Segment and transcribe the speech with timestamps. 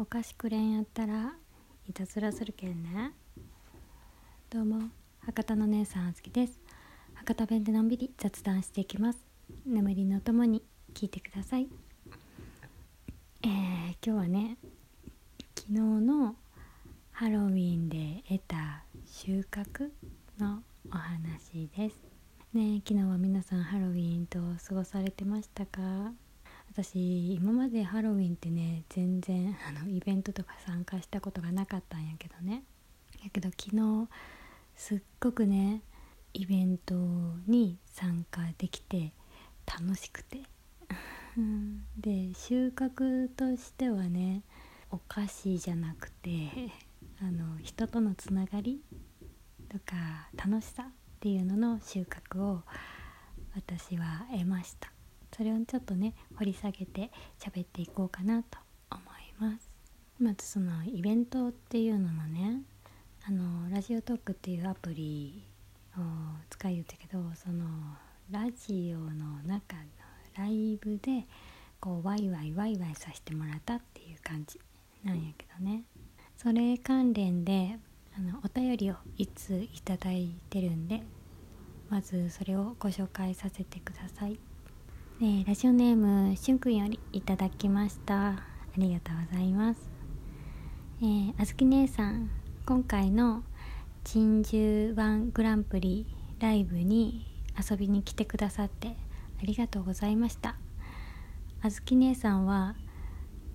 [0.00, 1.34] お菓子くれんやったら
[1.86, 3.12] いたずらするけんね。
[4.48, 4.88] どうも
[5.26, 6.58] 博多の姉さんあずきです。
[7.12, 9.18] 博多弁でのんびり雑談していきます。
[9.66, 10.62] 眠りのともに
[10.94, 11.68] 聞いてください。
[13.42, 14.56] えー、今日はね
[15.54, 16.34] 昨日の
[17.12, 19.90] ハロウィンで得た収穫
[20.38, 22.00] のお話です。
[22.54, 26.14] ね昨日は皆さんハロウィンと過ごされてましたか？
[26.72, 32.62] 私今までハロウィンってね全然あのイベントとか参加したことがなかったんやけどね。
[33.22, 34.08] やけど昨日
[34.76, 35.82] すっごくね
[36.32, 36.94] イベント
[37.46, 39.12] に参加できて
[39.66, 40.42] 楽しくて。
[41.96, 44.42] で収穫としてはね
[44.90, 46.50] お菓子じゃなくて
[47.22, 48.82] あの人とのつながり
[49.68, 50.86] とか楽しさっ
[51.20, 52.62] ていうのの収穫を
[53.54, 54.99] 私は得ました。
[55.40, 58.58] それをちょっとね掘り下げて喋っていこうかなと
[58.90, 59.70] 思います。
[60.18, 62.60] まずそのイベントっていうのもね
[63.26, 65.42] あのラジオトークっていうアプリ
[65.96, 66.00] を
[66.50, 67.64] 使いよったけどその
[68.30, 69.82] ラジオの中の
[70.36, 71.24] ライブで
[71.80, 74.60] こうワイワイワイワイさせてもらったっていう感じ
[75.02, 75.84] なんやけどね。
[76.36, 77.78] それ関連で
[78.14, 81.02] あのお便りをいついただいてるんで
[81.88, 84.38] まずそれをご紹介させてください。
[85.22, 88.28] えー、ラジオネームしゅんくんよりいただきました。
[88.28, 88.42] あ
[88.78, 89.90] りがとうございます。
[91.02, 92.30] えー、あずき姉さん
[92.64, 93.42] 今回の
[94.02, 96.06] 珍獣ワングランプリ
[96.38, 98.96] ライブに遊びに来てくださって
[99.42, 100.56] ありがとうございました。
[101.60, 102.74] あずき姉さんは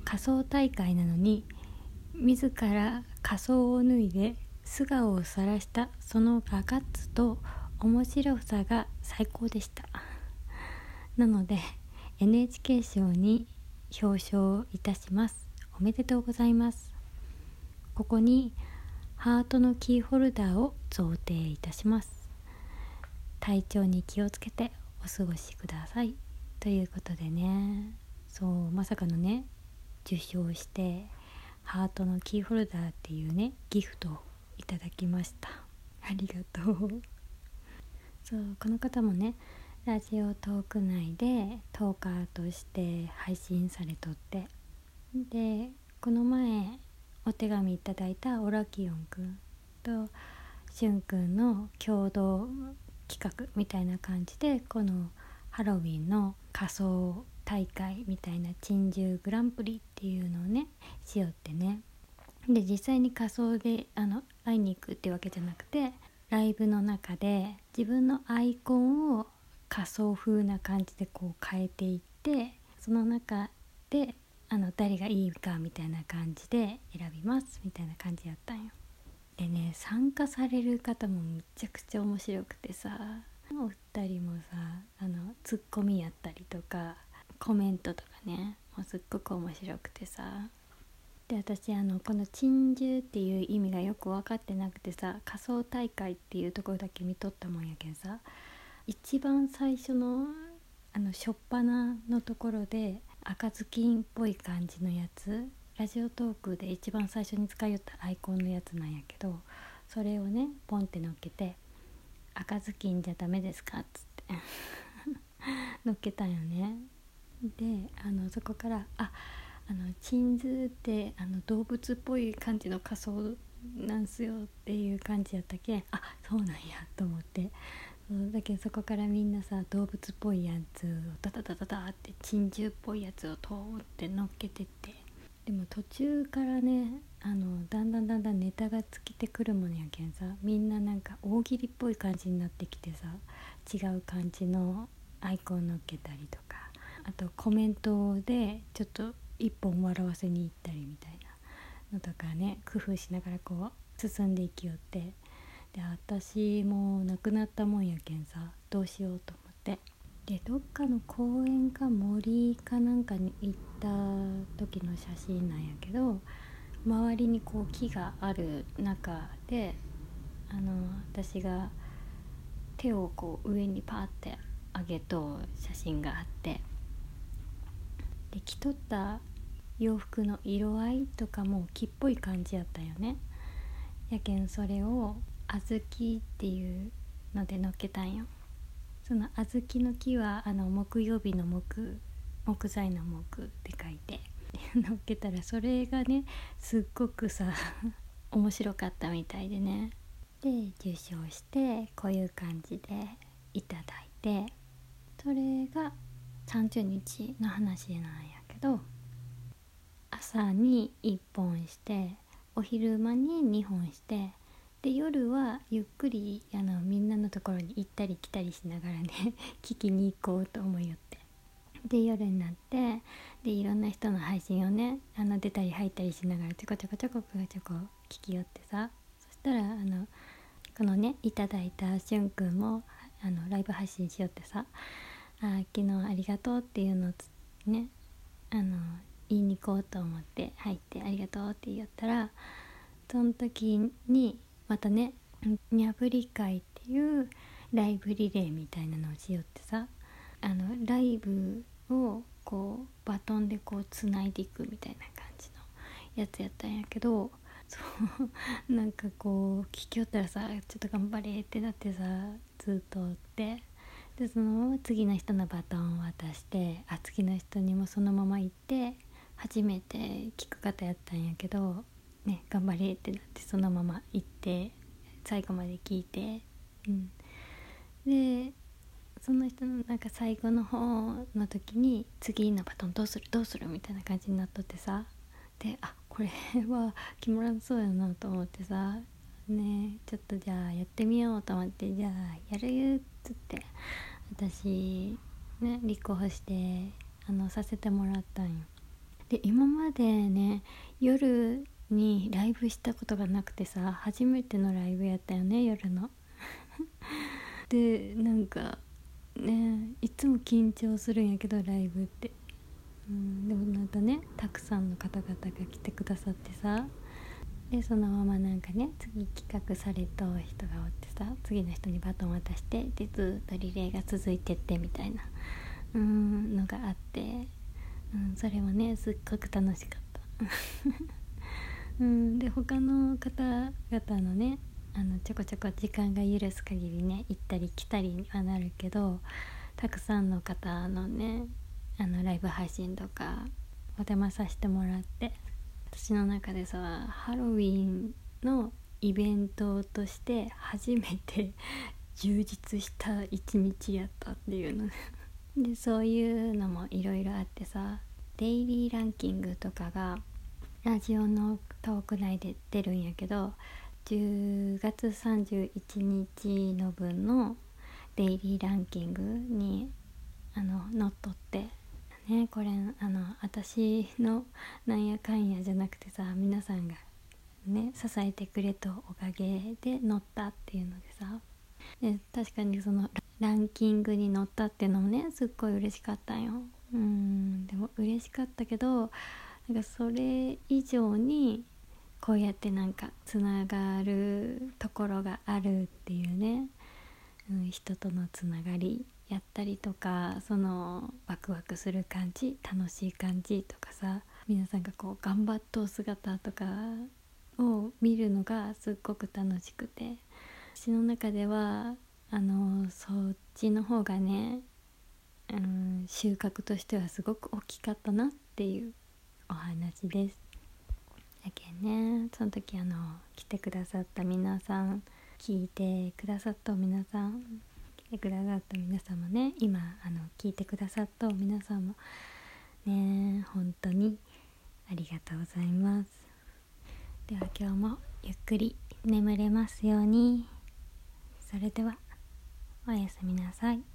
[0.04, 1.48] 仮装大会なのに
[2.14, 7.40] 自ら仮装を脱いで素顔を晒したそのガガッツと
[7.80, 9.84] 面白さが最高でした。
[11.18, 11.60] なので
[12.20, 13.48] NHK 賞に
[14.02, 15.48] 表彰いたします。
[15.80, 16.94] おめでとうございます。
[17.94, 18.52] ここに
[19.16, 22.28] ハートのキーホルダーを贈呈いたします。
[23.40, 24.74] 体調に気をつけて
[25.06, 26.16] お過ごしください。
[26.60, 27.98] ということでね。
[28.28, 29.46] そうまさかのね
[30.06, 31.08] 受賞して
[31.64, 34.18] ハートのキーホルダーっていうねギフトを
[34.58, 35.48] いただきました。
[36.02, 37.02] ありがとう。
[38.22, 39.36] そうこの方もね
[39.86, 44.48] ラジオトーク内でトーカーとして配信されとって
[45.14, 45.70] で
[46.02, 46.80] この前
[47.24, 49.38] お手紙いただいたオラキオンくん
[49.84, 50.12] と
[50.74, 52.50] しゅんくんの共同
[53.08, 55.12] 企画みたいな感じでこの
[55.52, 60.66] ハロウィンの仮装大会みたいな珍獣グランプリっていうのをね
[61.04, 61.82] しよってね。
[62.50, 65.94] で実際に仮装であの会いに行くってわけじゃなくて
[66.32, 69.28] ライブの中で自分のアイコンを
[69.70, 73.50] 仮想風な感じでこう変えていってその中
[73.90, 74.16] で
[74.50, 78.72] あの誰がいいかみたいな感じで選びますみたいな感じやったんよ。
[79.38, 82.98] でね参加される方もむちゃくちゃ面白くてさ
[83.52, 84.58] お二人もさ
[85.00, 86.96] あのツッコミやったりとか
[87.38, 90.50] コメントとかねもうすっごく面白くてさ
[91.28, 98.20] で私あのこの「珍獣」っていう意味がよく分かってなくてさ仮想大会っていうところだけ見とったもんやけんさ
[98.88, 100.28] 一番最初の
[100.94, 101.66] あの初っ端
[102.08, 109.40] のところで赤ずきんっぽい感じのやつラジオトークで一番最初に使いよったアイコンのやつなんやけど
[109.88, 111.56] それをねポンって乗っけて
[112.36, 114.24] 「赤ずきんじゃダメですか?」っつって
[115.84, 116.78] 乗っけたんよね
[117.58, 119.12] であのそこから「あ
[119.68, 123.36] あのチンズってあの動物っぽい感じの仮装
[123.76, 127.52] なんすよ」っていう感じやったけんあそうなんやと思って
[128.08, 130.90] そうだけどそこからみんなさ動物っぽいやつを
[131.22, 134.94] ダダダダダって珍獣っぽいやつを通って乗っけてって。
[135.46, 140.26] でも途中からねあのだんだんだんだんネタが尽きてくるもんやけんさ。
[140.44, 143.08] みんななんか大喜利っぽい感じになってきてさ。
[143.74, 144.88] 違う感じの
[145.22, 146.58] アイコン乗っけたりとか。
[147.04, 151.20] あとコメントでちょっと一本笑わせに行ったりみたい
[151.92, 155.14] なのとかね工夫しながらこう進んでいきよって。
[155.76, 158.40] で私も亡くなったもんやけんさ
[158.70, 159.80] どうしようと思って。
[160.26, 163.90] でどっかの公園か森かなんかに行った
[164.58, 166.20] 時の写真なんやけど
[166.84, 169.76] 周りにこう木がある中で
[170.50, 170.72] あの
[171.14, 171.70] 私が
[172.78, 174.38] 手をこう上にパーって
[174.74, 176.62] 上げと写真があって。
[178.32, 179.20] で着とった
[179.78, 183.18] 洋服の色合いとかも木っぽい感じやったよね。
[184.10, 185.60] やけんそれを小
[186.00, 186.92] 豆っていう
[187.34, 188.26] のでのっけたんよ。
[189.04, 192.00] その小豆の木はあの木曜日の木
[192.46, 194.20] 木材の木って書いて
[194.76, 196.26] 乗っけたらそれがね
[196.58, 197.54] すっごくさ
[198.32, 199.92] 面白かったみたいでね。
[200.42, 203.18] で受賞してこういう感じで
[203.54, 204.46] いただいて
[205.22, 205.94] それが
[206.46, 208.80] 30日の話なんやけど
[210.12, 212.16] 朝に1本して
[212.56, 214.34] お昼間に2本して
[214.86, 219.10] で夜はゆっくりあのみんなのところに行ったり来たりしながらね
[219.64, 221.18] 聞きに行こうと思いよって。
[221.88, 223.02] で夜になって
[223.44, 227.74] でいろんな人の配信をねあの出たり入ったりしながらちょこちょこちょこちょこちょこ
[228.10, 228.92] 聞きよってさ。
[229.18, 230.08] そしたらあの
[230.78, 232.84] このねいただいたしゅんくんも
[233.24, 234.68] あのライブ配信しよってさ
[235.42, 237.14] 「あ昨日ありがとう」っていうのを
[237.66, 237.88] ね
[238.52, 238.78] あの
[239.30, 242.30] 言いに行こうと思って入って「ありがとう」って言ったら
[243.10, 245.14] その時にまたね
[245.72, 247.30] 「にゃぶり会」っていう
[247.74, 249.88] ライブリレーみたいなのをしようってさ
[250.42, 255.56] あのライブをこうバトンでこうつないでいくみたいな感じの
[256.16, 257.32] やつやったんやけど
[257.68, 257.80] そ
[258.70, 262.04] うなんかこう聞きよったらさちょっと頑張れってなってさ
[262.60, 263.64] ずっとおって
[264.18, 268.94] でそのまま次の人のバトンを渡してあ次の人にもそのまま行って
[269.36, 269.98] 初めて
[270.38, 271.84] 聞く方やったんやけど
[272.26, 274.72] ね頑張れってなってそのまま行って
[275.24, 276.42] 最後まで聞いて
[276.88, 277.12] うん。
[278.06, 278.54] で
[279.22, 280.78] その人のなんか最後の方
[281.36, 285.06] の時に次のバトンどうするどうするみたいな感じになっとってさ
[285.58, 286.30] であこれ
[286.68, 289.00] は 決まらんそうやなと思ってさ
[289.48, 292.12] ねちょっとじゃあやってみようと思ってじゃあ
[292.52, 293.66] やるよっつって
[294.32, 295.18] 私
[295.60, 296.92] ね立候補して
[297.28, 298.66] あのさせてもらったんよ。
[299.30, 300.62] で今までね
[301.00, 306.10] 夜にライブしたことがなくてさ初めてのライブやったよね夜の。
[307.70, 308.78] でなんか
[309.36, 312.32] ねいつも緊張するんやけどライブって。
[313.10, 316.88] うんでもなんかねたくさんの方々が来てくださってさ
[317.70, 325.22] でそのままなんかね次企画された人がおってさ次の人にバトン渡してでずっとリレーが続いてってみたいな
[325.94, 327.48] うんのがあって、
[328.14, 331.25] うん、それもねすっごく楽しかった。
[332.00, 334.60] うんで他の方々のね
[334.94, 339.20] あのちょこちょこ時間が許す限りね行ったり来たりにはなるけど
[339.76, 341.46] たくさんの方のね
[341.98, 343.46] あのライブ配信とか
[343.98, 345.34] お邪魔させてもらって
[345.92, 348.14] 私の中でさハロウィン
[348.44, 351.54] のイベントとして初めて
[352.16, 354.90] 充実した一日やったっていうの。
[355.58, 358.02] でそういうのもいろいろあってさ
[358.36, 360.18] デイリーランキングとかが
[360.86, 363.54] ラジオのトーク内で出るんやけど
[364.06, 367.58] 10月31日の分の
[368.16, 369.90] デイリーランキングに
[370.54, 371.66] あの乗っ取って
[372.30, 372.68] ねこれ
[373.00, 374.46] あの私の
[374.86, 376.94] なんやかんやじゃなくてさ皆さんが
[377.66, 381.26] ね支えてくれたおかげで乗ったっていうのでさ。
[382.02, 383.10] で確かにその
[383.40, 386.54] ランキングに乗ったっていうのもねすっごい嬉しかったんよ。
[386.94, 389.12] うんでも嬉しかったけど
[389.68, 391.64] なんかそれ以上に
[392.22, 396.68] こうやってなんかつながるところがあるっていうね、
[397.52, 406.66] うん、人とのつながりやったりとかそのワクワクする感じ楽しい感じとかさ皆さんがこう頑張っとう姿とか
[407.58, 410.18] を見るのがすっごく楽しくて
[410.76, 411.96] 私の中では
[412.30, 414.60] あのそっちの方がね、
[415.52, 418.94] うん、収穫としてはすごく大きかったなっていう
[419.50, 420.42] お話です。
[421.46, 422.96] やけんねその時あの
[423.36, 425.04] 来てくださった皆さん
[425.40, 427.44] 聞いてくださった皆さん
[427.98, 431.96] 来てくださった皆さんもね今あの聞いてくださった皆さんも
[432.86, 434.18] ね本当に
[434.92, 436.10] ありがとうございます。
[437.28, 440.48] では今日もゆっくり眠れますように。
[441.52, 441.98] それでは
[442.88, 443.95] おやすみなさい。